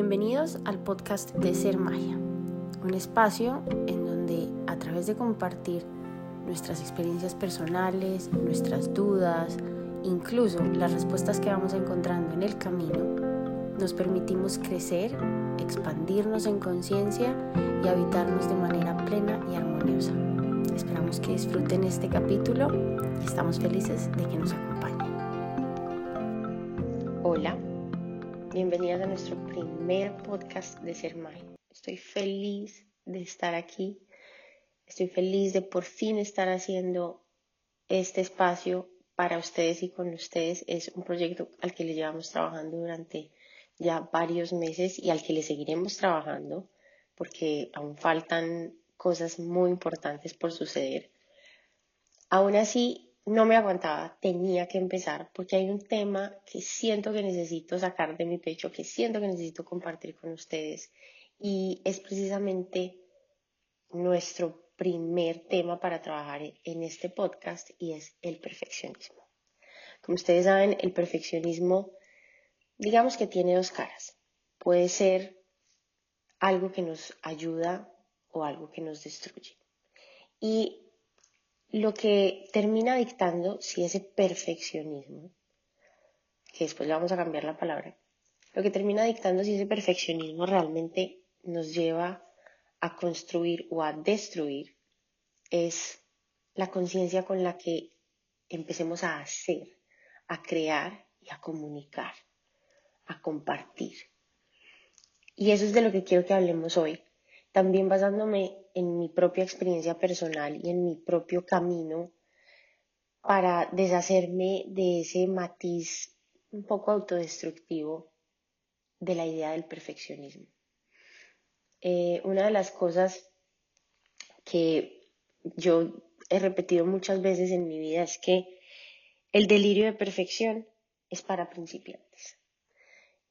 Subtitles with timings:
[0.00, 2.16] Bienvenidos al podcast de Ser Magia,
[2.84, 5.82] un espacio en donde a través de compartir
[6.46, 9.56] nuestras experiencias personales, nuestras dudas,
[10.04, 12.96] incluso las respuestas que vamos encontrando en el camino,
[13.76, 15.18] nos permitimos crecer,
[15.58, 17.34] expandirnos en conciencia
[17.82, 20.12] y habitarnos de manera plena y armoniosa.
[20.76, 22.68] Esperamos que disfruten este capítulo
[23.20, 25.08] y estamos felices de que nos acompañen.
[27.24, 27.56] Hola,
[28.52, 29.47] bienvenidas a nuestro
[29.88, 31.16] primer podcast de Ser.
[31.70, 33.98] Estoy feliz de estar aquí.
[34.84, 37.24] Estoy feliz de por fin estar haciendo
[37.88, 40.62] este espacio para ustedes y con ustedes.
[40.68, 43.30] Es un proyecto al que le llevamos trabajando durante
[43.78, 46.68] ya varios meses y al que le seguiremos trabajando
[47.14, 51.10] porque aún faltan cosas muy importantes por suceder.
[52.28, 57.22] Aún así, no me aguantaba, tenía que empezar, porque hay un tema que siento que
[57.22, 60.92] necesito sacar de mi pecho, que siento que necesito compartir con ustedes,
[61.38, 62.98] y es precisamente
[63.90, 69.28] nuestro primer tema para trabajar en este podcast, y es el perfeccionismo.
[70.00, 71.92] Como ustedes saben, el perfeccionismo,
[72.76, 74.16] digamos que tiene dos caras.
[74.58, 75.42] Puede ser
[76.38, 77.92] algo que nos ayuda
[78.30, 79.56] o algo que nos destruye.
[80.40, 80.87] Y
[81.70, 85.30] lo que termina dictando, si ese perfeccionismo,
[86.52, 87.98] que después le vamos a cambiar la palabra,
[88.54, 92.24] lo que termina dictando si ese perfeccionismo realmente nos lleva
[92.80, 94.76] a construir o a destruir
[95.50, 96.02] es
[96.54, 97.92] la conciencia con la que
[98.48, 99.78] empecemos a hacer,
[100.26, 102.14] a crear y a comunicar,
[103.06, 103.96] a compartir.
[105.36, 107.02] Y eso es de lo que quiero que hablemos hoy,
[107.52, 112.12] también basándome en mi propia experiencia personal y en mi propio camino
[113.20, 116.16] para deshacerme de ese matiz
[116.50, 118.12] un poco autodestructivo
[119.00, 120.46] de la idea del perfeccionismo.
[121.80, 123.28] Eh, una de las cosas
[124.44, 125.10] que
[125.56, 128.60] yo he repetido muchas veces en mi vida es que
[129.32, 130.68] el delirio de perfección
[131.10, 132.37] es para principiantes.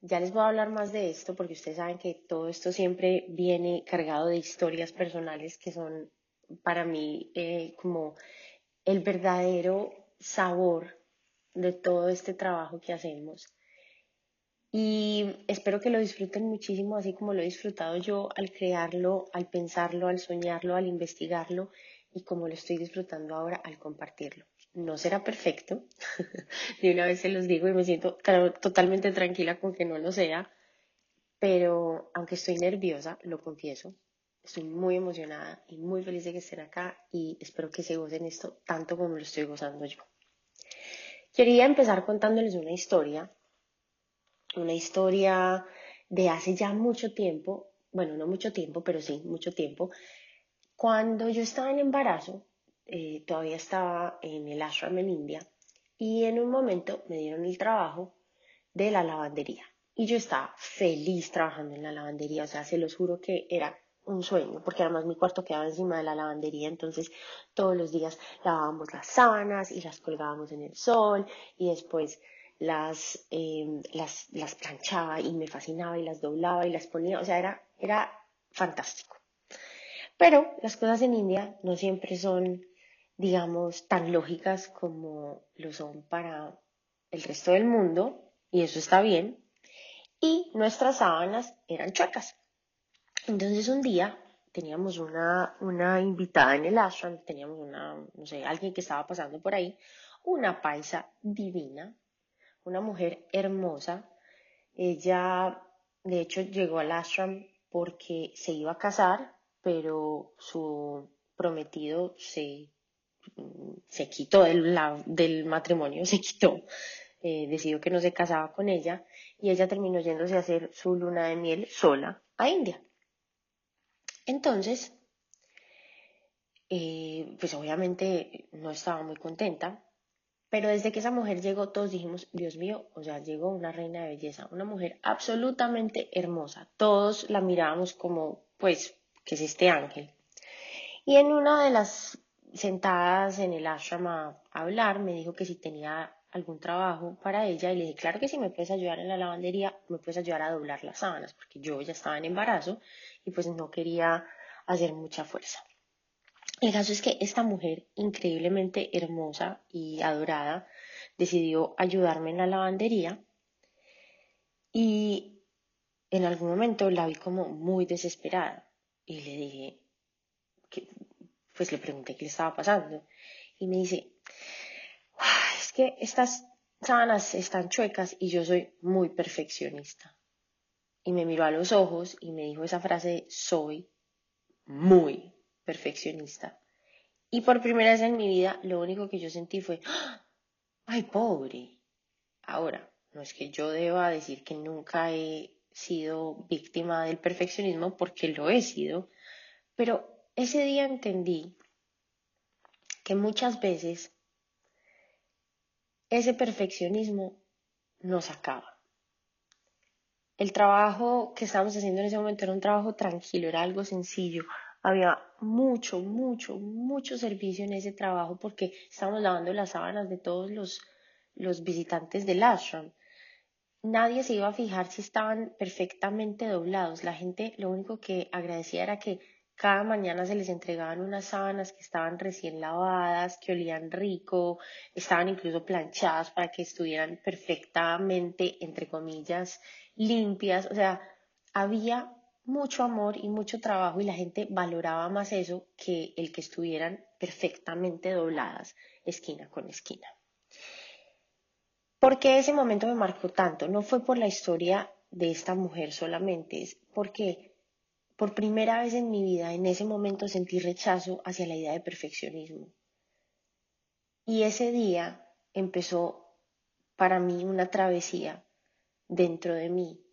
[0.01, 3.25] Ya les voy a hablar más de esto porque ustedes saben que todo esto siempre
[3.29, 6.11] viene cargado de historias personales que son
[6.61, 8.13] para mí eh, como
[8.85, 10.99] el verdadero sabor
[11.55, 13.47] de todo este trabajo que hacemos.
[14.71, 19.49] Y espero que lo disfruten muchísimo, así como lo he disfrutado yo al crearlo, al
[19.49, 21.71] pensarlo, al soñarlo, al investigarlo
[22.13, 25.83] y como lo estoy disfrutando ahora al compartirlo no será perfecto,
[26.81, 28.17] de una vez se los digo y me siento
[28.61, 30.51] totalmente tranquila con que no lo sea,
[31.39, 33.95] pero aunque estoy nerviosa, lo confieso,
[34.43, 38.25] estoy muy emocionada y muy feliz de que estén acá y espero que se gocen
[38.25, 40.03] esto tanto como lo estoy gozando yo.
[41.33, 43.31] Quería empezar contándoles una historia,
[44.55, 45.65] una historia
[46.09, 49.91] de hace ya mucho tiempo, bueno, no mucho tiempo, pero sí, mucho tiempo,
[50.75, 52.45] cuando yo estaba en embarazo,
[52.87, 55.47] eh, todavía estaba en el ashram en India
[55.97, 58.15] y en un momento me dieron el trabajo
[58.73, 59.63] de la lavandería.
[59.95, 63.75] Y yo estaba feliz trabajando en la lavandería, o sea, se los juro que era
[64.05, 67.11] un sueño, porque además mi cuarto quedaba encima de la lavandería, entonces
[67.53, 71.25] todos los días lavábamos las sábanas y las colgábamos en el sol
[71.57, 72.21] y después
[72.59, 77.25] las, em, las, las planchaba y me fascinaba y las doblaba y las ponía, o
[77.25, 78.11] sea, era, era
[78.51, 79.17] fantástico.
[80.17, 82.61] Pero las cosas en India no siempre son
[83.17, 86.59] digamos, tan lógicas como lo son para
[87.11, 89.43] el resto del mundo, y eso está bien,
[90.19, 92.37] y nuestras sábanas eran chuecas.
[93.27, 94.17] Entonces un día
[94.51, 99.41] teníamos una, una invitada en el ashram, teníamos una, no sé, alguien que estaba pasando
[99.41, 99.77] por ahí,
[100.23, 101.95] una paisa divina,
[102.63, 104.09] una mujer hermosa.
[104.75, 105.61] Ella,
[106.03, 112.71] de hecho, llegó al ashram porque se iba a casar, pero su prometido se
[113.87, 116.61] se quitó del, matrimonio, se quitó,
[117.21, 119.05] eh, decidió que no se casaba con ella
[119.39, 122.81] y ella terminó yéndose a hacer su luna de miel sola a India.
[124.25, 124.93] Entonces,
[126.69, 129.83] eh, pues obviamente no estaba muy contenta,
[130.49, 134.03] pero desde que esa mujer llegó todos dijimos, Dios mío, o sea, llegó una reina
[134.03, 136.69] de belleza, una mujer absolutamente hermosa.
[136.77, 138.95] Todos la mirábamos como, pues,
[139.25, 140.13] que es este ángel.
[141.05, 142.19] Y en una de las
[142.53, 147.71] sentadas en el ashram a hablar, me dijo que si tenía algún trabajo para ella
[147.71, 150.41] y le dije, claro que si me puedes ayudar en la lavandería, me puedes ayudar
[150.41, 152.79] a doblar las sábanas, porque yo ya estaba en embarazo
[153.25, 154.25] y pues no quería
[154.65, 155.63] hacer mucha fuerza.
[156.59, 160.67] El caso es que esta mujer, increíblemente hermosa y adorada,
[161.17, 163.23] decidió ayudarme en la lavandería
[164.71, 165.41] y
[166.09, 168.67] en algún momento la vi como muy desesperada
[169.05, 169.79] y le dije,
[171.57, 173.05] pues le pregunté qué le estaba pasando
[173.57, 174.13] y me dice,
[175.59, 176.45] es que estas
[176.81, 180.15] sábanas están chuecas y yo soy muy perfeccionista.
[181.03, 183.89] Y me miró a los ojos y me dijo esa frase, soy
[184.65, 185.33] muy
[185.63, 186.59] perfeccionista.
[187.31, 189.81] Y por primera vez en mi vida lo único que yo sentí fue,
[190.85, 191.79] ay, pobre.
[192.43, 198.29] Ahora, no es que yo deba decir que nunca he sido víctima del perfeccionismo porque
[198.29, 199.09] lo he sido,
[199.75, 201.57] pero ese día entendí
[203.03, 204.13] que muchas veces
[206.11, 207.41] ese perfeccionismo
[208.01, 208.77] nos acaba.
[210.37, 214.43] El trabajo que estábamos haciendo en ese momento era un trabajo tranquilo, era algo sencillo.
[214.83, 220.51] Había mucho, mucho, mucho servicio en ese trabajo porque estábamos lavando las sábanas de todos
[220.51, 220.81] los,
[221.33, 222.93] los visitantes del ashram.
[223.81, 227.03] Nadie se iba a fijar si estaban perfectamente doblados.
[227.03, 229.19] La gente lo único que agradecía era que
[229.57, 234.59] cada mañana se les entregaban unas sábanas que estaban recién lavadas, que olían rico,
[234.93, 239.59] estaban incluso planchadas para que estuvieran perfectamente, entre comillas,
[239.95, 240.67] limpias.
[240.67, 241.01] O sea,
[241.53, 242.13] había
[242.45, 247.03] mucho amor y mucho trabajo y la gente valoraba más eso que el que estuvieran
[247.19, 250.07] perfectamente dobladas esquina con esquina.
[251.99, 253.67] ¿Por qué ese momento me marcó tanto?
[253.67, 257.46] No fue por la historia de esta mujer solamente, es porque
[258.17, 261.81] por primera vez en mi vida, en ese momento sentí rechazo hacia la idea de
[261.81, 262.73] perfeccionismo.
[264.25, 266.35] Y ese día empezó
[266.95, 268.43] para mí una travesía
[269.07, 270.03] dentro de mí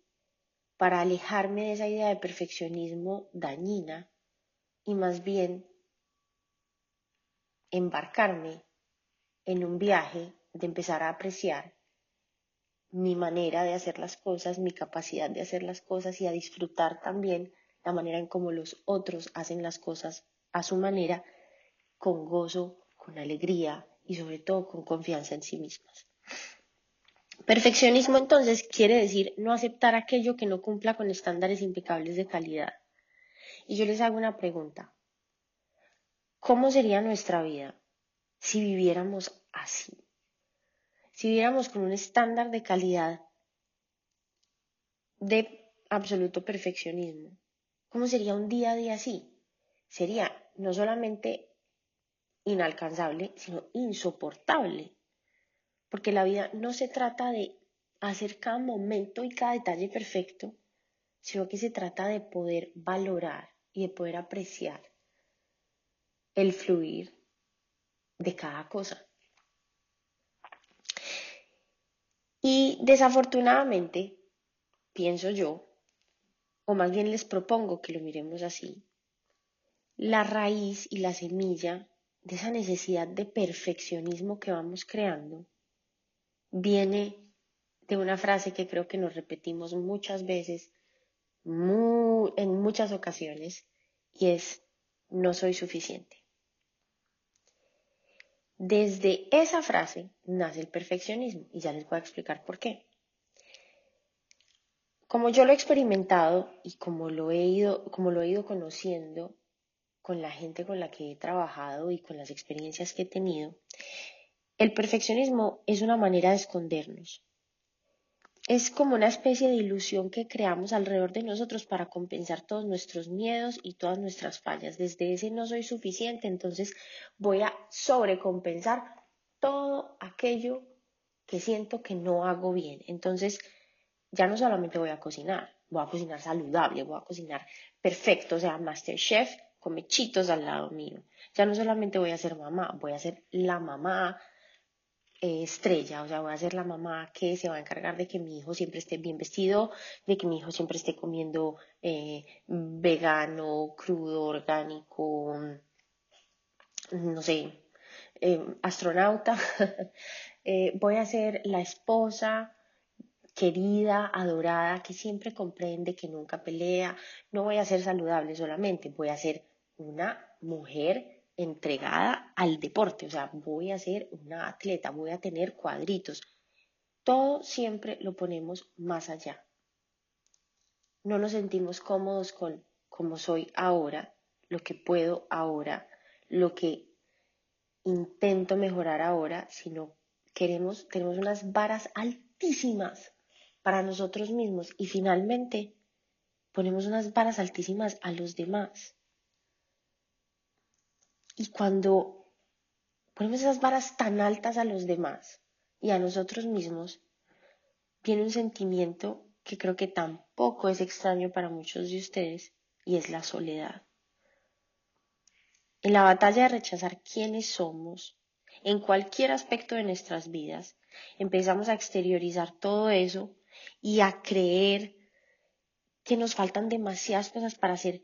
[0.77, 4.11] para alejarme de esa idea de perfeccionismo dañina
[4.83, 5.67] y más bien
[7.71, 8.63] embarcarme
[9.45, 11.75] en un viaje de empezar a apreciar
[12.91, 17.01] mi manera de hacer las cosas, mi capacidad de hacer las cosas y a disfrutar
[17.01, 17.51] también
[17.85, 21.23] la manera en cómo los otros hacen las cosas a su manera,
[21.97, 26.07] con gozo, con alegría y sobre todo con confianza en sí mismas.
[27.45, 32.73] Perfeccionismo entonces quiere decir no aceptar aquello que no cumpla con estándares impecables de calidad.
[33.67, 34.93] Y yo les hago una pregunta.
[36.39, 37.79] ¿Cómo sería nuestra vida
[38.39, 40.07] si viviéramos así?
[41.11, 43.21] Si viviéramos con un estándar de calidad
[45.19, 47.37] de absoluto perfeccionismo.
[47.95, 49.39] ¿Cómo sería un día a día así?
[49.87, 51.55] Sería no solamente
[52.43, 54.97] inalcanzable, sino insoportable.
[55.87, 57.57] Porque la vida no se trata de
[58.01, 60.57] hacer cada momento y cada detalle perfecto,
[61.21, 64.81] sino que se trata de poder valorar y de poder apreciar
[66.33, 67.17] el fluir
[68.17, 69.07] de cada cosa.
[72.41, 74.19] Y desafortunadamente,
[74.91, 75.74] pienso yo,
[76.65, 78.83] o más bien les propongo que lo miremos así,
[79.97, 81.87] la raíz y la semilla
[82.23, 85.45] de esa necesidad de perfeccionismo que vamos creando
[86.51, 87.15] viene
[87.87, 90.71] de una frase que creo que nos repetimos muchas veces,
[91.45, 93.65] en muchas ocasiones,
[94.13, 94.63] y es,
[95.09, 96.17] no soy suficiente.
[98.57, 102.85] Desde esa frase nace el perfeccionismo, y ya les voy a explicar por qué.
[105.07, 109.35] Como yo lo he experimentado y como lo he ido, como lo he ido conociendo
[110.01, 113.55] con la gente con la que he trabajado y con las experiencias que he tenido,
[114.57, 117.23] el perfeccionismo es una manera de escondernos.
[118.47, 123.09] Es como una especie de ilusión que creamos alrededor de nosotros para compensar todos nuestros
[123.09, 124.77] miedos y todas nuestras fallas.
[124.77, 126.75] Desde ese no soy suficiente, entonces
[127.17, 128.83] voy a sobrecompensar
[129.39, 130.61] todo aquello
[131.25, 132.81] que siento que no hago bien.
[132.87, 133.39] Entonces,
[134.15, 137.45] ya no solamente voy a cocinar, voy a cocinar saludable, voy a cocinar
[137.81, 139.29] perfecto, o sea, Masterchef
[139.59, 141.03] con mechitos al lado mío.
[141.33, 144.19] Ya no solamente voy a ser mamá, voy a ser la mamá
[145.21, 148.07] eh, estrella, o sea, voy a ser la mamá que se va a encargar de
[148.07, 149.71] que mi hijo siempre esté bien vestido,
[150.05, 155.35] de que mi hijo siempre esté comiendo eh, vegano, crudo, orgánico,
[156.91, 157.63] no sé,
[158.21, 159.37] eh, astronauta.
[160.75, 162.54] voy a ser la esposa
[163.35, 166.95] querida, adorada, que siempre comprende, que nunca pelea.
[167.31, 169.45] No voy a ser saludable solamente, voy a ser
[169.77, 175.55] una mujer entregada al deporte, o sea, voy a ser una atleta, voy a tener
[175.55, 176.21] cuadritos.
[177.03, 179.45] Todo siempre lo ponemos más allá.
[181.03, 184.15] No nos sentimos cómodos con como soy ahora,
[184.47, 185.89] lo que puedo ahora,
[186.29, 186.87] lo que
[187.83, 189.97] intento mejorar ahora, sino
[190.33, 193.14] queremos, tenemos unas varas altísimas
[193.65, 195.73] para nosotros mismos y finalmente
[196.51, 198.93] ponemos unas varas altísimas a los demás.
[201.35, 202.31] Y cuando
[203.15, 205.41] ponemos esas varas tan altas a los demás
[205.81, 207.01] y a nosotros mismos,
[208.03, 212.53] viene un sentimiento que creo que tampoco es extraño para muchos de ustedes
[212.85, 213.81] y es la soledad.
[215.81, 218.15] En la batalla de rechazar quiénes somos,
[218.63, 220.77] en cualquier aspecto de nuestras vidas,
[221.17, 223.35] empezamos a exteriorizar todo eso
[223.85, 224.95] y a creer
[226.03, 228.01] que nos faltan demasiadas cosas para ser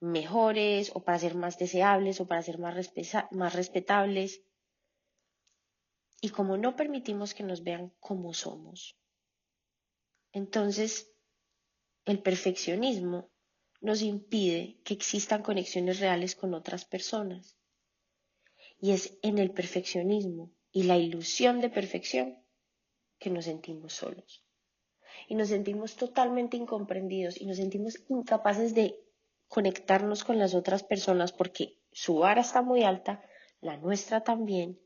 [0.00, 2.74] mejores o para ser más deseables o para ser más,
[3.32, 4.40] más respetables.
[6.22, 8.96] Y como no permitimos que nos vean como somos,
[10.32, 11.12] entonces
[12.06, 13.30] el perfeccionismo
[13.82, 17.58] nos impide que existan conexiones reales con otras personas.
[18.80, 22.42] Y es en el perfeccionismo y la ilusión de perfección
[23.18, 24.47] que nos sentimos solos
[25.28, 28.98] y nos sentimos totalmente incomprendidos y nos sentimos incapaces de
[29.46, 33.22] conectarnos con las otras personas porque su vara está muy alta,
[33.60, 34.80] la nuestra también,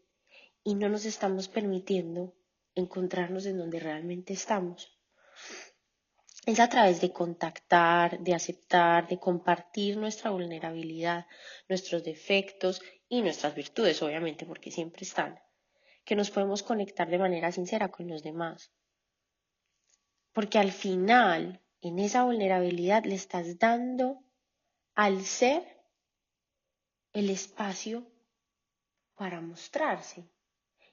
[0.64, 2.34] y no nos estamos permitiendo
[2.74, 4.98] encontrarnos en donde realmente estamos.
[6.44, 11.26] Es a través de contactar, de aceptar, de compartir nuestra vulnerabilidad,
[11.68, 15.38] nuestros defectos y nuestras virtudes, obviamente, porque siempre están,
[16.04, 18.72] que nos podemos conectar de manera sincera con los demás.
[20.32, 24.22] Porque al final, en esa vulnerabilidad, le estás dando
[24.94, 25.62] al ser
[27.12, 28.06] el espacio
[29.14, 30.28] para mostrarse.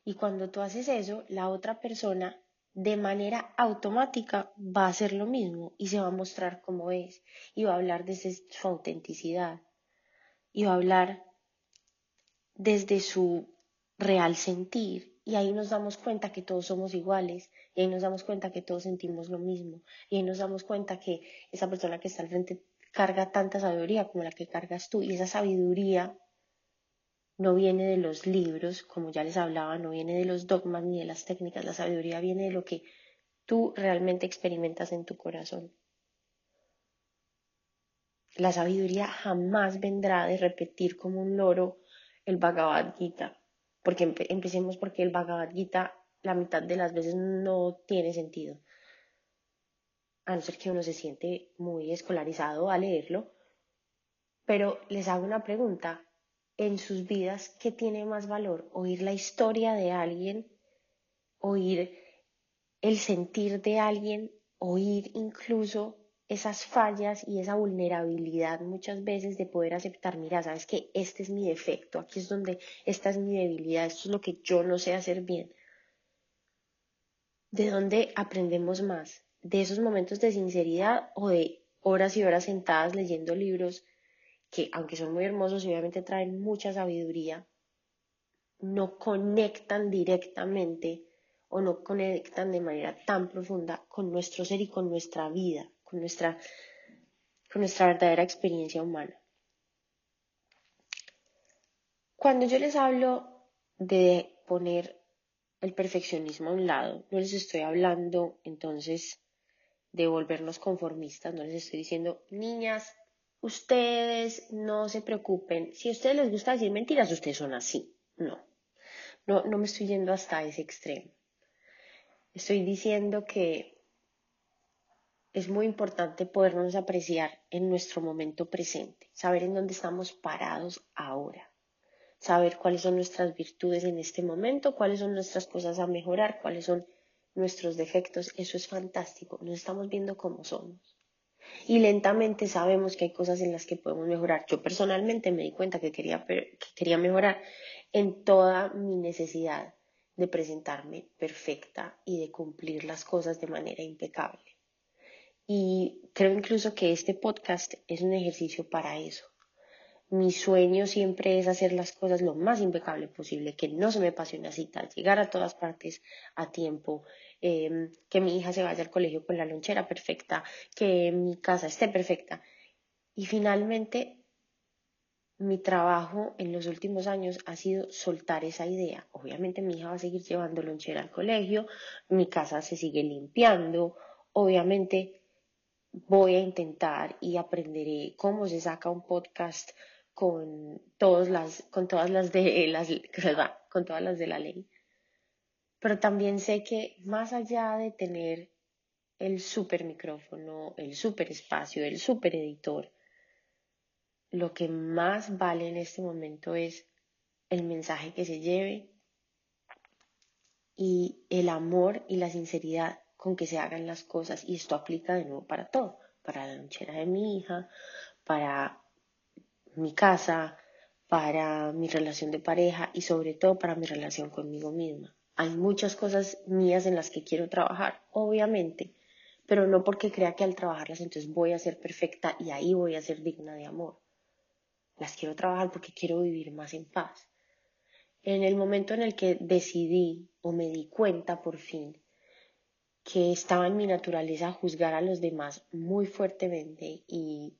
[0.04, 2.42] Y cuando tú haces eso, la otra persona
[2.74, 7.24] de manera automática va a hacer lo mismo y se va a mostrar como es
[7.56, 9.62] y va a hablar desde su autenticidad
[10.52, 11.24] y va a hablar
[12.56, 13.54] desde su
[13.98, 18.24] real sentir y ahí nos damos cuenta que todos somos iguales, y ahí nos damos
[18.24, 21.22] cuenta que todos sentimos lo mismo, y ahí nos damos cuenta que
[21.52, 25.14] esa persona que está al frente carga tanta sabiduría como la que cargas tú, y
[25.14, 26.18] esa sabiduría
[27.38, 30.98] no viene de los libros, como ya les hablaba, no viene de los dogmas ni
[30.98, 32.82] de las técnicas, la sabiduría viene de lo que
[33.46, 35.72] tú realmente experimentas en tu corazón.
[38.36, 41.78] La sabiduría jamás vendrá de repetir como un loro
[42.26, 43.39] el Bhagavad Gita
[43.84, 48.60] porque empecemos porque el Bhagavad Gita la mitad de las veces no tiene sentido.
[50.26, 53.32] A no ser que uno se siente muy escolarizado a leerlo.
[54.46, 56.06] Pero les hago una pregunta.
[56.58, 58.70] En sus vidas, ¿qué tiene más valor?
[58.74, 60.52] ¿Oír la historia de alguien?
[61.38, 61.98] ¿Oír
[62.82, 64.32] el sentir de alguien?
[64.58, 65.99] ¿Oír incluso
[66.30, 71.32] esas fallas y esa vulnerabilidad muchas veces de poder aceptar, mira, sabes que este es
[71.32, 74.78] mi defecto, aquí es donde esta es mi debilidad, esto es lo que yo no
[74.78, 75.52] sé hacer bien.
[77.50, 79.26] ¿De dónde aprendemos más?
[79.42, 83.84] ¿De esos momentos de sinceridad o de horas y horas sentadas leyendo libros
[84.52, 87.48] que, aunque son muy hermosos y obviamente traen mucha sabiduría,
[88.60, 91.06] no conectan directamente
[91.48, 95.72] o no conectan de manera tan profunda con nuestro ser y con nuestra vida?
[95.90, 96.38] Con nuestra,
[97.52, 99.20] con nuestra verdadera experiencia humana.
[102.16, 105.00] Cuando yo les hablo de poner
[105.62, 109.22] el perfeccionismo a un lado, no les estoy hablando entonces
[109.92, 112.94] de volvernos conformistas, no les estoy diciendo, niñas,
[113.42, 117.96] ustedes no se preocupen, si a ustedes les gusta decir mentiras, ustedes son así.
[118.18, 118.38] No,
[119.26, 121.12] no, no me estoy yendo hasta ese extremo.
[122.34, 123.79] Estoy diciendo que
[125.34, 131.52] es muy importante podernos apreciar en nuestro momento presente, saber en dónde estamos parados ahora,
[132.20, 136.66] saber cuáles son nuestras virtudes en este momento, cuáles son nuestras cosas a mejorar, cuáles
[136.66, 136.88] son
[137.36, 138.34] nuestros defectos.
[138.38, 140.98] Eso es fantástico, nos estamos viendo como somos.
[141.68, 144.46] Y lentamente sabemos que hay cosas en las que podemos mejorar.
[144.48, 147.42] Yo personalmente me di cuenta que quería, que quería mejorar
[147.92, 149.74] en toda mi necesidad
[150.16, 154.49] de presentarme perfecta y de cumplir las cosas de manera impecable.
[155.52, 159.26] Y creo incluso que este podcast es un ejercicio para eso.
[160.12, 164.12] Mi sueño siempre es hacer las cosas lo más impecable posible, que no se me
[164.12, 166.04] pase una cita, llegar a todas partes
[166.36, 167.02] a tiempo,
[167.42, 170.44] em, que mi hija se vaya al colegio con la lonchera perfecta,
[170.76, 172.44] que mi casa esté perfecta.
[173.16, 174.20] Y finalmente,
[175.40, 179.08] mi trabajo en los últimos años ha sido soltar esa idea.
[179.14, 181.66] Obviamente mi hija va a seguir llevando lonchera al colegio,
[182.08, 183.96] mi casa se sigue limpiando,
[184.32, 185.19] obviamente
[185.92, 189.72] voy a intentar y aprenderé cómo se saca un podcast
[190.14, 192.90] con todas las, con todas las de las,
[193.70, 194.68] con todas las de la ley.
[195.80, 198.52] Pero también sé que más allá de tener
[199.18, 202.92] el super micrófono, el super espacio, el super editor.
[204.32, 206.88] Lo que más vale en este momento es
[207.50, 208.92] el mensaje que se lleve
[210.76, 214.46] y el amor y la sinceridad con que se hagan las cosas.
[214.48, 217.68] Y esto aplica de nuevo para todo, para la lonchera de mi hija,
[218.24, 218.82] para
[219.76, 220.58] mi casa,
[221.10, 225.14] para mi relación de pareja y sobre todo para mi relación conmigo misma.
[225.36, 228.96] Hay muchas cosas mías en las que quiero trabajar, obviamente,
[229.46, 232.96] pero no porque crea que al trabajarlas entonces voy a ser perfecta y ahí voy
[232.96, 234.00] a ser digna de amor.
[234.98, 237.28] Las quiero trabajar porque quiero vivir más en paz.
[238.24, 241.98] En el momento en el que decidí o me di cuenta por fin
[243.12, 247.56] que estaba en mi naturaleza juzgar a los demás muy fuertemente y,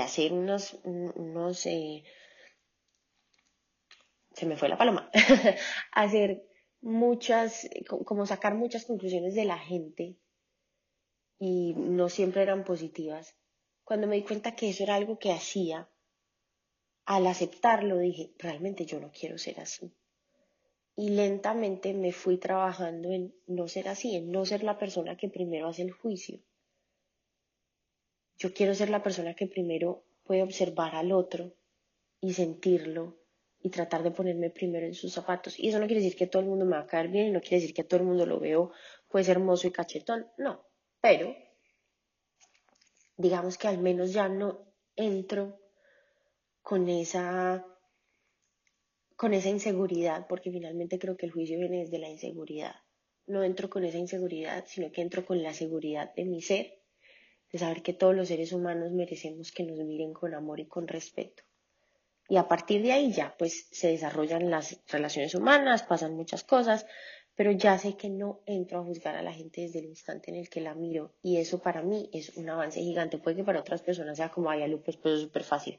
[0.00, 2.02] hacer unos, unos eh,
[4.32, 5.10] se me fue la paloma,
[5.92, 6.44] hacer
[6.80, 10.16] muchas, como sacar muchas conclusiones de la gente
[11.38, 13.36] y no siempre eran positivas.
[13.84, 15.88] Cuando me di cuenta que eso era algo que hacía,
[17.04, 19.94] al aceptarlo dije, realmente yo no quiero ser así.
[20.96, 25.28] Y lentamente me fui trabajando en no ser así, en no ser la persona que
[25.28, 26.38] primero hace el juicio.
[28.38, 31.54] Yo quiero ser la persona que primero puede observar al otro
[32.20, 33.16] y sentirlo
[33.60, 35.58] y tratar de ponerme primero en sus zapatos.
[35.58, 37.30] Y eso no quiere decir que todo el mundo me va a caer bien y
[37.30, 38.72] no quiere decir que todo el mundo lo veo
[39.08, 40.28] pues hermoso y cachetón.
[40.36, 40.66] No,
[41.00, 41.34] pero
[43.16, 45.58] digamos que al menos ya no entro
[46.62, 47.64] con esa
[49.16, 52.74] con esa inseguridad, porque finalmente creo que el juicio viene desde la inseguridad.
[53.26, 56.78] No entro con esa inseguridad, sino que entro con la seguridad de mi ser,
[57.52, 60.88] de saber que todos los seres humanos merecemos que nos miren con amor y con
[60.88, 61.42] respeto.
[62.28, 66.86] Y a partir de ahí ya pues se desarrollan las relaciones humanas, pasan muchas cosas,
[67.36, 70.36] pero ya sé que no entro a juzgar a la gente desde el instante en
[70.38, 73.18] el que la miro y eso para mí es un avance gigante.
[73.18, 75.78] Puede que para otras personas sea como, ay, Lupe, pues es súper fácil.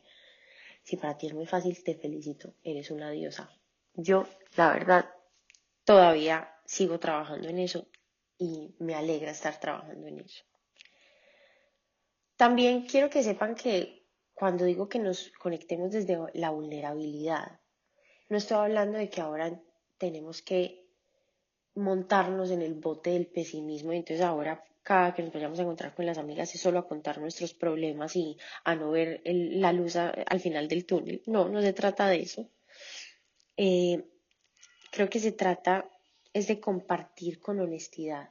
[0.86, 3.50] Si para ti es muy fácil, te felicito, eres una diosa.
[3.96, 5.10] Yo, la verdad,
[5.84, 7.88] todavía sigo trabajando en eso
[8.38, 10.44] y me alegra estar trabajando en eso.
[12.36, 17.60] También quiero que sepan que cuando digo que nos conectemos desde la vulnerabilidad,
[18.30, 19.60] no estoy hablando de que ahora
[19.98, 20.85] tenemos que
[21.76, 25.96] montarnos en el bote del pesimismo y entonces ahora cada que nos vayamos a encontrar
[25.96, 29.96] con las amigas es solo a contar nuestros problemas y a no ver la luz
[29.96, 31.24] al final del túnel.
[31.26, 32.50] No, no se trata de eso.
[33.58, 34.06] Eh,
[34.92, 35.90] creo que se trata
[36.34, 38.30] es de compartir con honestidad,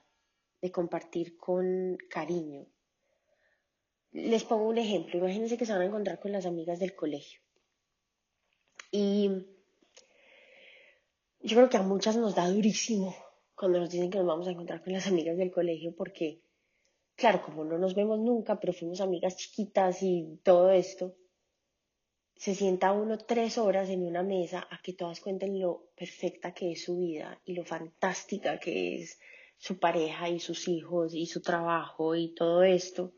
[0.61, 2.66] de compartir con cariño,
[4.14, 5.18] les pongo un ejemplo.
[5.18, 7.40] Imagínense que se van a encontrar con las amigas del colegio.
[8.90, 9.28] Y
[11.40, 13.14] yo creo que a muchas nos da durísimo
[13.64, 16.42] cuando nos dicen que nos vamos a encontrar con las amigas del colegio porque,
[17.16, 21.16] claro, como no nos vemos nunca, pero fuimos amigas chiquitas y todo esto,
[22.37, 26.72] se sienta uno tres horas en una mesa a que todas cuenten lo perfecta que
[26.72, 29.18] es su vida y lo fantástica que es
[29.57, 33.14] su pareja y sus hijos y su trabajo y todo esto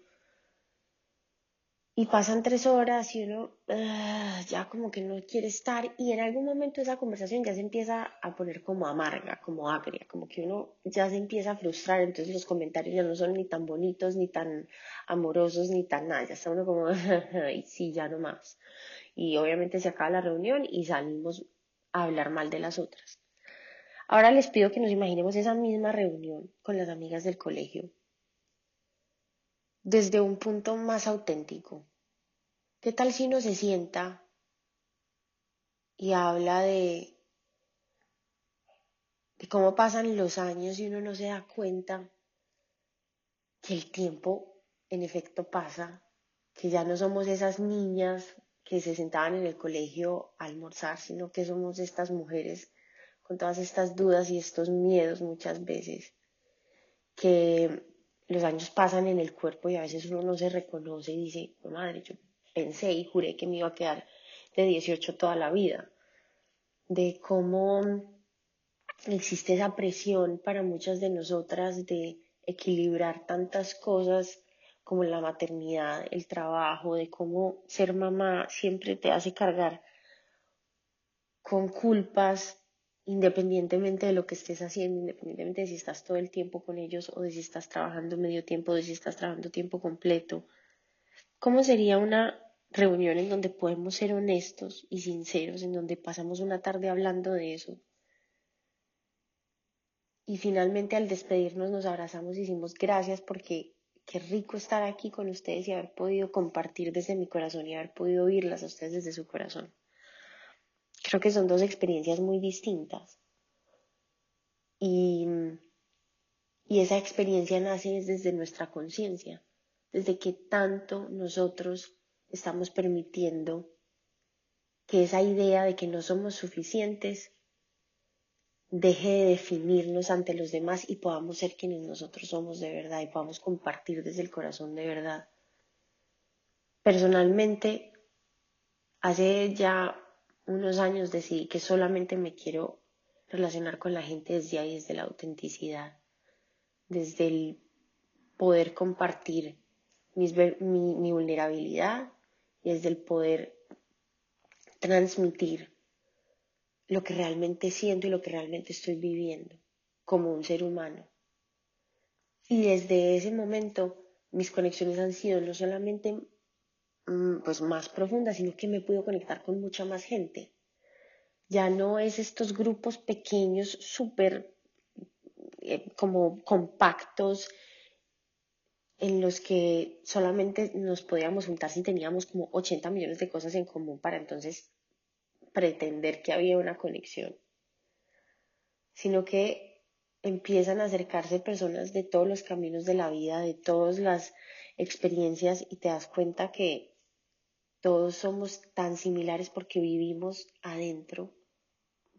[1.99, 6.21] y pasan tres horas y uno ah, ya como que no quiere estar y en
[6.21, 10.43] algún momento esa conversación ya se empieza a poner como amarga, como agria, como que
[10.43, 14.15] uno ya se empieza a frustrar, entonces los comentarios ya no son ni tan bonitos,
[14.15, 14.69] ni tan
[15.07, 16.91] amorosos, ni tan nada, ya está uno como,
[17.55, 18.59] y sí, ya no más.
[19.15, 21.47] Y obviamente se acaba la reunión y salimos
[21.93, 23.21] a hablar mal de las otras.
[24.07, 27.91] Ahora les pido que nos imaginemos esa misma reunión con las amigas del colegio
[29.87, 31.87] desde un punto más auténtico.
[32.81, 34.27] ¿Qué tal si uno se sienta
[35.97, 37.17] y habla de,
[39.39, 42.11] de cómo pasan los años y uno no se da cuenta
[43.63, 46.03] que el tiempo en efecto pasa,
[46.53, 51.31] que ya no somos esas niñas que se sentaban en el colegio a almorzar, sino
[51.31, 52.73] que somos estas mujeres
[53.23, 56.13] con todas estas dudas y estos miedos muchas veces,
[57.15, 57.96] que
[58.29, 61.55] los años pasan en el cuerpo y a veces uno no se reconoce y dice,
[61.65, 62.15] madre, yo
[62.55, 64.07] pensé y juré que me iba a quedar
[64.57, 65.91] de 18 toda la vida.
[66.89, 67.81] De cómo
[69.07, 74.43] existe esa presión para muchas de nosotras de equilibrar tantas cosas
[74.83, 79.83] como la maternidad, el trabajo, de cómo ser mamá siempre te hace cargar
[81.43, 82.61] con culpas
[83.07, 87.11] independientemente de lo que estés haciendo, independientemente de si estás todo el tiempo con ellos
[87.15, 90.45] o de si estás trabajando medio tiempo, o de si estás trabajando tiempo completo.
[91.39, 96.61] ¿Cómo sería una reunión en donde podemos ser honestos y sinceros, en donde pasamos una
[96.61, 97.81] tarde hablando de eso?
[100.27, 105.29] Y finalmente al despedirnos nos abrazamos y decimos gracias porque qué rico estar aquí con
[105.29, 109.13] ustedes y haber podido compartir desde mi corazón y haber podido oírlas a ustedes desde
[109.13, 109.73] su corazón.
[111.03, 113.21] Creo que son dos experiencias muy distintas.
[114.79, 115.27] Y,
[116.65, 119.45] y esa experiencia nace desde nuestra conciencia,
[119.93, 121.97] desde que tanto nosotros
[122.29, 123.71] estamos permitiendo
[124.87, 127.33] que esa idea de que no somos suficientes
[128.71, 133.07] deje de definirnos ante los demás y podamos ser quienes nosotros somos de verdad y
[133.07, 135.29] podamos compartir desde el corazón de verdad.
[136.83, 137.93] Personalmente,
[139.01, 140.01] hace ya
[140.47, 142.81] unos años decidí que solamente me quiero
[143.29, 145.99] relacionar con la gente desde ahí, desde la autenticidad,
[146.89, 147.59] desde el
[148.37, 149.59] poder compartir
[150.15, 152.13] mi, mi vulnerabilidad
[152.63, 153.57] y desde el poder
[154.79, 155.75] transmitir
[156.89, 159.57] lo que realmente siento y lo que realmente estoy viviendo
[160.05, 161.09] como un ser humano.
[162.49, 166.21] Y desde ese momento mis conexiones han sido no solamente
[167.45, 170.53] pues más profundas, sino que me puedo conectar con mucha más gente.
[171.49, 174.53] Ya no es estos grupos pequeños, súper
[175.61, 177.49] eh, como compactos,
[178.99, 183.67] en los que solamente nos podíamos juntar si teníamos como 80 millones de cosas en
[183.67, 184.73] común para entonces
[185.53, 187.37] pretender que había una conexión,
[188.95, 189.85] sino que
[190.23, 194.35] empiezan a acercarse personas de todos los caminos de la vida, de todas las
[194.77, 196.96] experiencias y te das cuenta que
[197.87, 201.33] todos somos tan similares porque vivimos adentro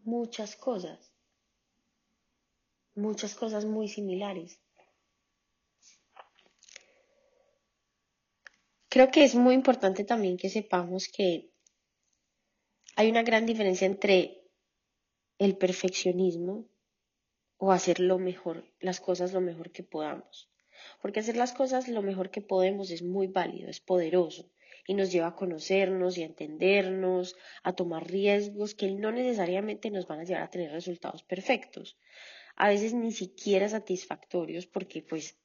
[0.02, 1.12] muchas cosas,
[2.94, 4.62] muchas cosas muy similares.
[8.88, 11.52] Creo que es muy importante también que sepamos que
[12.96, 14.40] hay una gran diferencia entre
[15.36, 16.64] el perfeccionismo
[17.58, 20.50] o hacer lo mejor, las cosas lo mejor que podamos.
[21.02, 24.50] Porque hacer las cosas lo mejor que podemos es muy válido, es poderoso
[24.88, 30.06] y nos lleva a conocernos y a entendernos, a tomar riesgos que no necesariamente nos
[30.06, 31.98] van a llevar a tener resultados perfectos.
[32.56, 35.38] A veces ni siquiera satisfactorios porque pues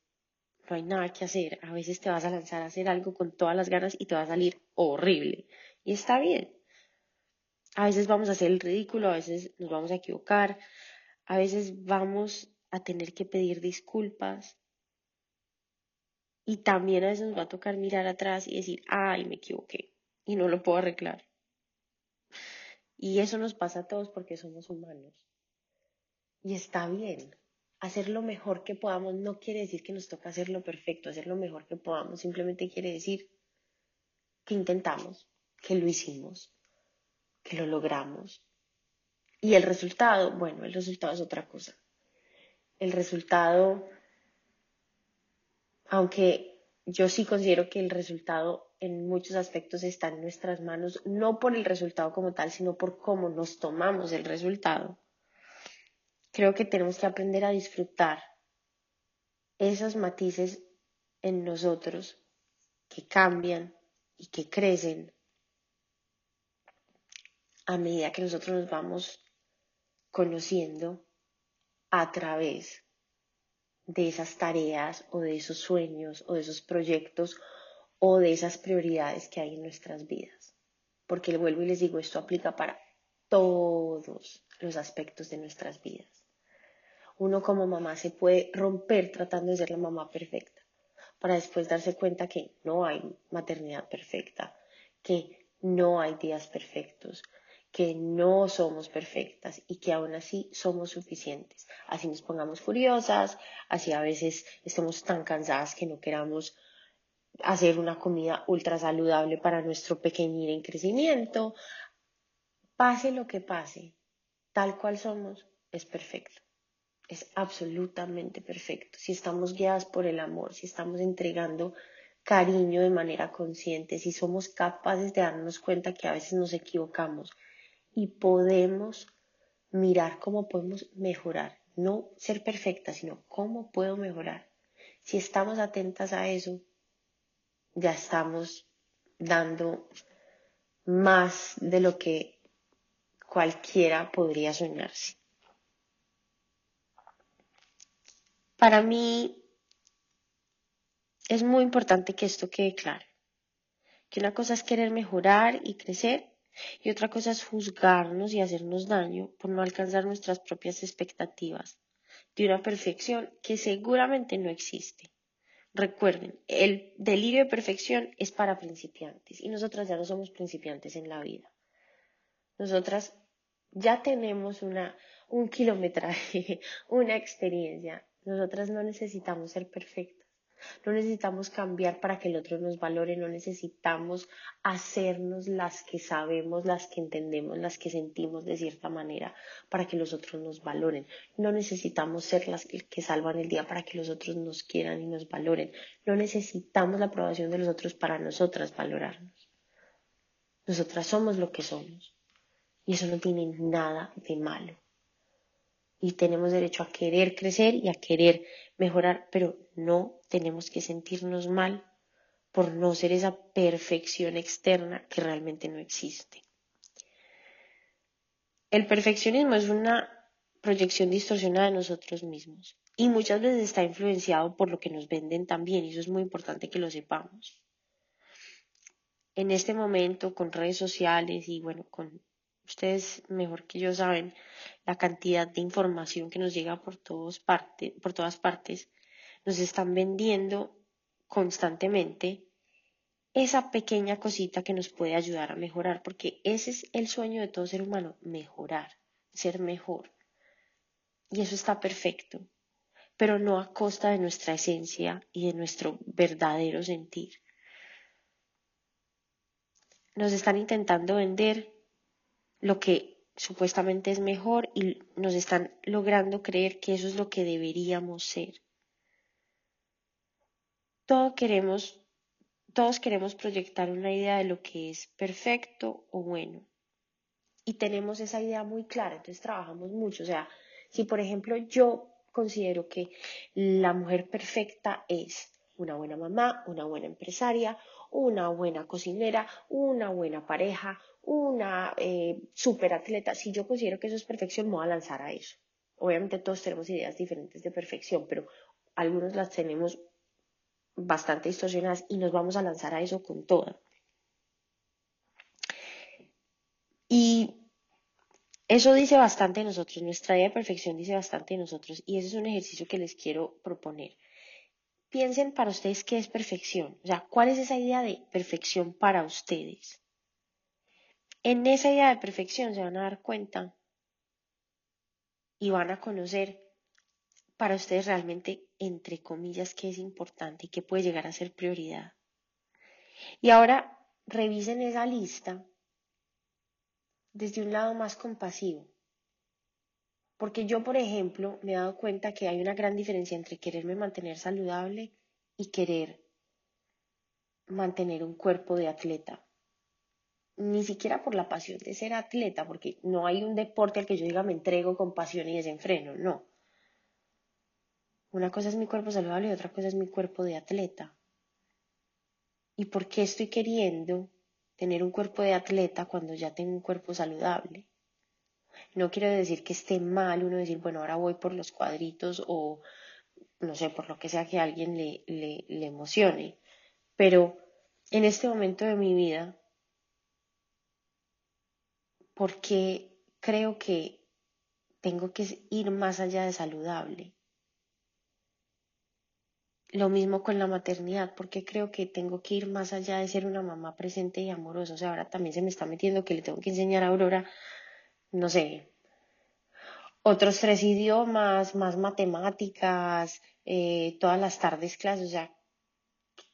[0.69, 1.59] no hay nada que hacer.
[1.61, 4.15] A veces te vas a lanzar a hacer algo con todas las ganas y te
[4.15, 5.45] va a salir horrible.
[5.83, 6.55] Y está bien.
[7.75, 10.57] A veces vamos a hacer el ridículo, a veces nos vamos a equivocar,
[11.25, 14.57] a veces vamos a tener que pedir disculpas
[16.45, 19.93] y también a veces nos va a tocar mirar atrás y decir, ay, me equivoqué
[20.25, 21.25] y no lo puedo arreglar.
[22.97, 25.13] Y eso nos pasa a todos porque somos humanos.
[26.41, 27.35] Y está bien.
[27.79, 31.27] Hacer lo mejor que podamos no quiere decir que nos toca hacer lo perfecto, hacer
[31.27, 32.21] lo mejor que podamos.
[32.21, 33.29] Simplemente quiere decir
[34.45, 35.27] que intentamos,
[35.61, 36.53] que lo hicimos
[37.43, 38.43] que lo logramos.
[39.41, 41.77] Y el resultado, bueno, el resultado es otra cosa.
[42.79, 43.87] El resultado,
[45.93, 51.37] aunque yo sí considero que el resultado en muchos aspectos está en nuestras manos, no
[51.37, 54.99] por el resultado como tal, sino por cómo nos tomamos el resultado.
[56.31, 58.23] Creo que tenemos que aprender a disfrutar
[59.59, 60.63] esos matices
[61.21, 62.19] en nosotros
[62.89, 63.77] que cambian
[64.17, 65.13] y que crecen
[67.67, 69.23] a medida que nosotros nos vamos
[70.09, 71.05] conociendo
[71.91, 72.82] a través
[73.85, 77.39] de esas tareas o de esos sueños o de esos proyectos
[77.99, 80.55] o de esas prioridades que hay en nuestras vidas.
[81.07, 82.79] Porque le vuelvo y les digo, esto aplica para
[83.29, 86.23] todos los aspectos de nuestras vidas.
[87.17, 90.61] Uno como mamá se puede romper tratando de ser la mamá perfecta,
[91.19, 94.55] para después darse cuenta que no hay maternidad perfecta,
[95.01, 97.23] que no hay días perfectos,
[97.73, 101.67] que no somos perfectas y que aún así somos suficientes.
[101.87, 106.55] Así nos pongamos furiosas, así a veces estemos tan cansadas que no queramos
[107.41, 111.55] hacer una comida ultra saludable para nuestro pequeñín en crecimiento.
[112.75, 113.95] Pase lo que pase,
[114.51, 116.43] tal cual somos, es perfecto.
[117.07, 118.99] Es absolutamente perfecto.
[119.01, 121.73] Si estamos guiadas por el amor, si estamos entregando
[122.23, 127.31] cariño de manera consciente, si somos capaces de darnos cuenta que a veces nos equivocamos
[127.95, 129.07] y podemos
[129.71, 131.59] mirar cómo podemos mejorar.
[131.75, 134.49] No ser perfecta, sino cómo puedo mejorar.
[135.01, 136.61] Si estamos atentas a eso,
[137.75, 138.67] ya estamos
[139.17, 139.89] dando
[140.85, 142.39] más de lo que
[143.27, 145.17] cualquiera podría soñarse.
[148.57, 149.43] Para mí
[151.27, 153.05] es muy importante que esto quede claro,
[154.09, 156.32] que una cosa es querer mejorar y crecer
[156.81, 161.79] y otra cosa es juzgarnos y hacernos daño por no alcanzar nuestras propias expectativas,
[162.35, 165.11] de una perfección que seguramente no existe.
[165.73, 171.09] Recuerden, el delirio de perfección es para principiantes y nosotras ya no somos principiantes en
[171.09, 171.51] la vida.
[172.59, 173.15] Nosotras
[173.71, 174.95] ya tenemos una,
[175.29, 178.05] un kilometraje, una experiencia.
[178.23, 180.22] Nosotras no necesitamos ser perfectas.
[180.85, 184.29] No necesitamos cambiar para que el otro nos valore, no necesitamos
[184.63, 189.33] hacernos las que sabemos, las que entendemos, las que sentimos de cierta manera
[189.69, 191.07] para que los otros nos valoren.
[191.37, 195.07] No necesitamos ser las que salvan el día para que los otros nos quieran y
[195.07, 195.71] nos valoren.
[196.05, 199.49] No necesitamos la aprobación de los otros para nosotras valorarnos.
[200.65, 202.15] Nosotras somos lo que somos.
[202.85, 204.83] Y eso no tiene nada de malo
[206.05, 208.43] y tenemos derecho a querer crecer y a querer
[208.77, 211.85] mejorar, pero no tenemos que sentirnos mal
[212.51, 216.43] por no ser esa perfección externa que realmente no existe.
[218.69, 220.09] El perfeccionismo es una
[220.61, 225.45] proyección distorsionada de nosotros mismos y muchas veces está influenciado por lo que nos venden
[225.45, 227.59] también y eso es muy importante que lo sepamos.
[229.35, 232.21] En este momento, con redes sociales y bueno, con
[232.65, 234.33] ustedes mejor que yo saben
[234.85, 237.43] la cantidad de información que nos llega por, todos
[238.01, 238.89] por todas partes,
[239.45, 240.75] nos están vendiendo
[241.27, 242.45] constantemente
[243.33, 247.47] esa pequeña cosita que nos puede ayudar a mejorar, porque ese es el sueño de
[247.47, 248.91] todo ser humano, mejorar,
[249.33, 250.13] ser mejor.
[251.31, 252.47] Y eso está perfecto,
[253.17, 257.31] pero no a costa de nuestra esencia y de nuestro verdadero sentir.
[260.15, 261.73] Nos están intentando vender
[262.59, 267.43] lo que supuestamente es mejor y nos están logrando creer que eso es lo que
[267.43, 268.61] deberíamos ser.
[271.05, 272.01] Todos queremos,
[272.73, 276.65] todos queremos proyectar una idea de lo que es perfecto o bueno.
[277.65, 280.23] Y tenemos esa idea muy clara, entonces trabajamos mucho.
[280.23, 280.47] O sea,
[280.89, 283.09] si por ejemplo yo considero que
[283.53, 287.77] la mujer perfecta es una buena mamá, una buena empresaria,
[288.09, 293.35] una buena cocinera, una buena pareja, una eh, super atleta.
[293.35, 295.57] Si yo considero que eso es perfección, me voy a lanzar a eso.
[295.97, 298.47] Obviamente todos tenemos ideas diferentes de perfección, pero
[298.95, 299.99] algunos las tenemos
[300.95, 303.79] bastante distorsionadas y nos vamos a lanzar a eso con toda.
[307.07, 307.63] Y
[308.67, 312.27] eso dice bastante de nosotros, nuestra idea de perfección dice bastante de nosotros y ese
[312.29, 314.17] es un ejercicio que les quiero proponer.
[315.09, 319.23] Piensen para ustedes qué es perfección, o sea, cuál es esa idea de perfección para
[319.23, 320.01] ustedes.
[321.43, 323.75] En esa idea de perfección se van a dar cuenta
[325.59, 326.62] y van a conocer
[327.63, 332.11] para ustedes realmente, entre comillas, qué es importante y qué puede llegar a ser prioridad.
[333.39, 335.65] Y ahora revisen esa lista
[337.31, 338.85] desde un lado más compasivo.
[340.35, 343.95] Porque yo, por ejemplo, me he dado cuenta que hay una gran diferencia entre quererme
[343.95, 345.13] mantener saludable
[345.55, 346.21] y querer
[347.67, 349.41] mantener un cuerpo de atleta
[350.57, 354.17] ni siquiera por la pasión de ser atleta, porque no hay un deporte al que
[354.17, 356.52] yo diga me entrego con pasión y desenfreno, no.
[358.33, 361.15] Una cosa es mi cuerpo saludable y otra cosa es mi cuerpo de atleta.
[362.75, 364.31] ¿Y por qué estoy queriendo
[364.75, 367.85] tener un cuerpo de atleta cuando ya tengo un cuerpo saludable?
[368.95, 372.81] No quiero decir que esté mal uno decir, bueno, ahora voy por los cuadritos o
[373.59, 376.57] no sé, por lo que sea que a alguien le, le, le emocione.
[377.15, 377.55] Pero
[378.09, 379.55] en este momento de mi vida
[382.33, 384.25] porque creo que
[385.01, 387.35] tengo que ir más allá de saludable.
[389.93, 393.45] Lo mismo con la maternidad, porque creo que tengo que ir más allá de ser
[393.45, 394.95] una mamá presente y amorosa.
[394.95, 397.49] O sea, ahora también se me está metiendo que le tengo que enseñar a Aurora,
[398.31, 398.91] no sé,
[400.21, 405.27] otros tres idiomas, más matemáticas, eh, todas las tardes clases.
[405.27, 405.55] O sea,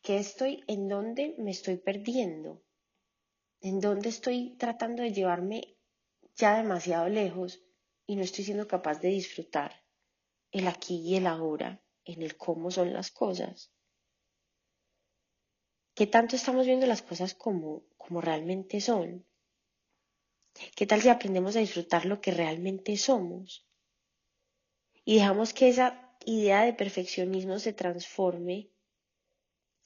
[0.04, 2.62] ¿qué estoy, en dónde me estoy perdiendo?
[3.62, 5.78] en dónde estoy tratando de llevarme
[6.36, 7.62] ya demasiado lejos
[8.06, 9.84] y no estoy siendo capaz de disfrutar
[10.52, 11.82] el aquí y el ahora,
[12.14, 13.72] en el cómo son las cosas.
[15.94, 19.26] ¿Qué tanto estamos viendo las cosas como, como realmente son?
[20.76, 23.68] ¿Qué tal si aprendemos a disfrutar lo que realmente somos?
[25.06, 28.70] Y dejamos que esa idea de perfeccionismo se transforme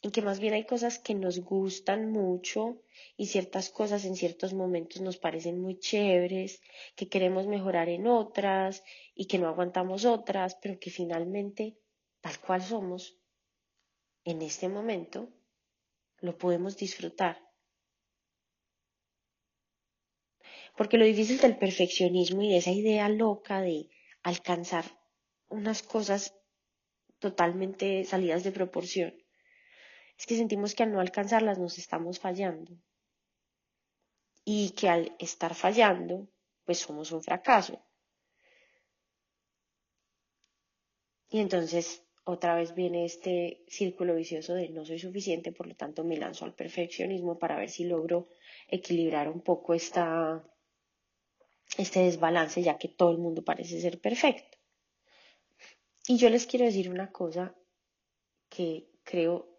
[0.03, 2.83] en que más bien hay cosas que nos gustan mucho
[3.15, 6.61] y ciertas cosas en ciertos momentos nos parecen muy chéveres,
[6.95, 8.83] que queremos mejorar en otras
[9.15, 11.77] y que no aguantamos otras, pero que finalmente,
[12.23, 13.01] tal cual somos,
[14.23, 15.29] en este momento,
[16.19, 17.35] lo podemos disfrutar.
[20.77, 23.89] Porque lo difícil del perfeccionismo y de esa idea loca de
[24.23, 24.85] alcanzar
[25.49, 26.33] unas cosas
[27.19, 29.13] totalmente salidas de proporción.
[30.17, 32.71] Es que sentimos que al no alcanzarlas nos estamos fallando.
[34.45, 36.29] Y que al estar fallando,
[36.63, 37.85] pues somos un fracaso.
[41.29, 46.03] Y entonces otra vez viene este círculo vicioso de no soy suficiente, por lo tanto
[46.03, 48.29] me lanzo al perfeccionismo para ver si logro
[48.69, 50.43] equilibrar un poco esta,
[51.77, 54.57] este desbalance, ya que todo el mundo parece ser perfecto.
[56.07, 57.55] Y yo les quiero decir una cosa
[58.49, 59.49] que creo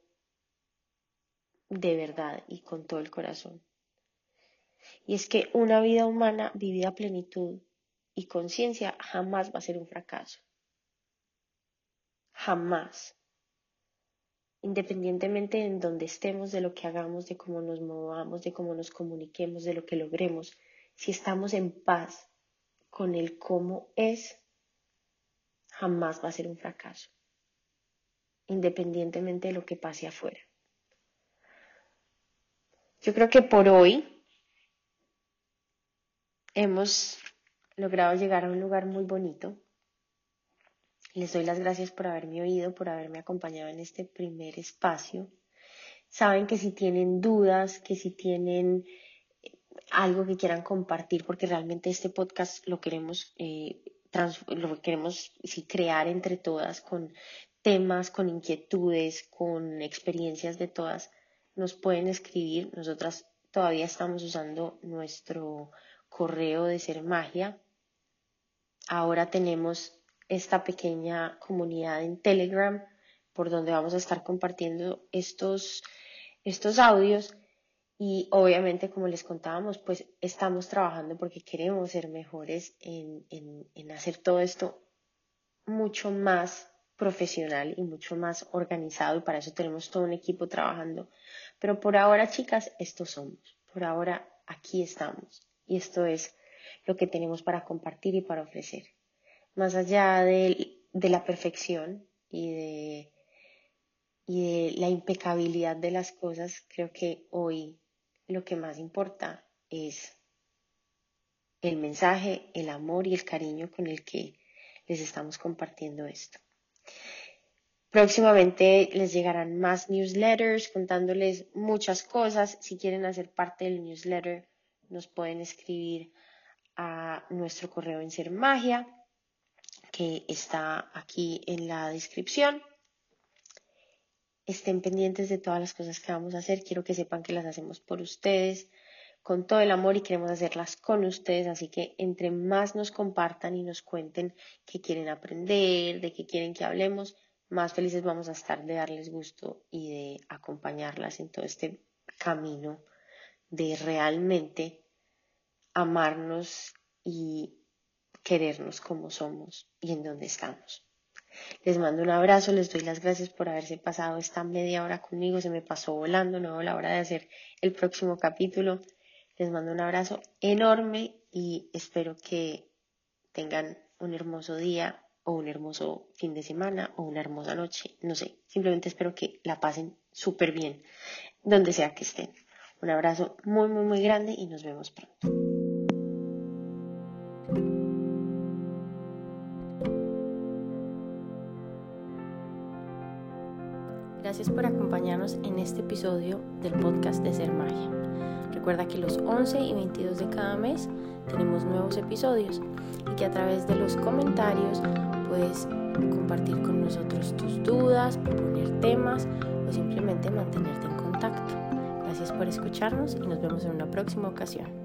[1.68, 3.62] de verdad y con todo el corazón.
[5.06, 7.60] Y es que una vida humana vivida a plenitud
[8.14, 10.40] y conciencia jamás va a ser un fracaso.
[12.34, 13.16] Jamás.
[14.60, 18.90] Independientemente en donde estemos, de lo que hagamos, de cómo nos movamos, de cómo nos
[18.90, 20.52] comuniquemos, de lo que logremos,
[20.94, 22.30] si estamos en paz
[22.90, 24.38] con el cómo es,
[25.72, 27.10] jamás va a ser un fracaso,
[28.46, 30.38] independientemente de lo que pase afuera.
[33.00, 34.24] Yo creo que por hoy
[36.54, 37.18] hemos
[37.76, 39.58] logrado llegar a un lugar muy bonito.
[41.14, 45.30] Les doy las gracias por haberme oído, por haberme acompañado en este primer espacio.
[46.08, 48.84] Saben que si tienen dudas, que si tienen
[49.92, 53.80] algo que quieran compartir, porque realmente este podcast lo queremos, eh,
[54.48, 55.32] lo queremos
[55.68, 57.14] crear entre todas con
[57.62, 61.12] temas, con inquietudes, con experiencias de todas,
[61.54, 62.76] nos pueden escribir.
[62.76, 65.70] Nosotras todavía estamos usando nuestro
[66.08, 67.62] correo de ser magia.
[68.88, 72.84] Ahora tenemos esta pequeña comunidad en Telegram
[73.32, 75.82] por donde vamos a estar compartiendo estos,
[76.44, 77.36] estos audios
[77.98, 84.18] y obviamente, como les contábamos, pues estamos trabajando porque queremos ser mejores en, en, hacer
[84.18, 84.82] todo esto
[85.66, 91.08] mucho más profesional y mucho más organizado y para eso tenemos todo un equipo trabajando.
[91.58, 93.56] Pero por ahora, chicas, esto somos.
[93.72, 95.48] Por ahora, aquí estamos.
[95.66, 96.36] Y esto es
[96.84, 98.93] lo que tenemos para compartir y para ofrecer.
[99.54, 103.12] Más allá de, la perfección y de,
[104.26, 107.78] y de la impecabilidad de las cosas, creo que hoy
[108.26, 110.16] lo que más importa es
[111.60, 114.38] el mensaje, el amor y el cariño con el que
[114.86, 116.38] les estamos compartiendo esto.
[117.90, 122.58] Próximamente les llegarán más newsletters contándoles muchas cosas.
[122.60, 124.48] Si quieren hacer parte del newsletter,
[124.88, 126.12] nos pueden escribir
[126.76, 128.88] a nuestro correo en Ser Magia,
[129.94, 132.60] que está aquí en la descripción
[134.44, 136.64] estén pendientes de todas las cosas que vamos a hacer.
[136.64, 138.68] Quiero que sepan que las hacemos por ustedes,
[139.22, 141.46] con todo el amor y queremos hacerlas con ustedes.
[141.46, 144.34] Así que entre más nos compartan y nos cuenten
[144.66, 147.16] qué quieren aprender, de qué quieren que hablemos,
[147.48, 151.84] más felices vamos a estar de darles gusto y de acompañarlas en todo este
[152.18, 152.82] camino
[153.48, 154.82] de realmente
[155.72, 157.60] amarnos y
[158.24, 160.84] querernos como somos y en donde estamos.
[161.62, 165.40] Les mando un abrazo, les doy las gracias por haberse pasado esta media hora conmigo,
[165.40, 167.28] se me pasó volando, no la hora de hacer
[167.60, 168.80] el próximo capítulo.
[169.36, 172.70] Les mando un abrazo enorme y espero que
[173.32, 178.14] tengan un hermoso día o un hermoso fin de semana o una hermosa noche, no
[178.14, 180.82] sé, simplemente espero que la pasen súper bien
[181.42, 182.32] donde sea que estén.
[182.80, 185.43] Un abrazo muy, muy, muy grande y nos vemos pronto.
[194.44, 197.88] Gracias por acompañarnos en este episodio del podcast de Ser Magia.
[198.52, 200.86] Recuerda que los 11 y 22 de cada mes
[201.28, 202.60] tenemos nuevos episodios
[203.10, 204.82] y que a través de los comentarios
[205.30, 209.26] puedes compartir con nosotros tus dudas, proponer temas
[209.66, 211.54] o simplemente mantenerte en contacto.
[212.04, 214.83] Gracias por escucharnos y nos vemos en una próxima ocasión.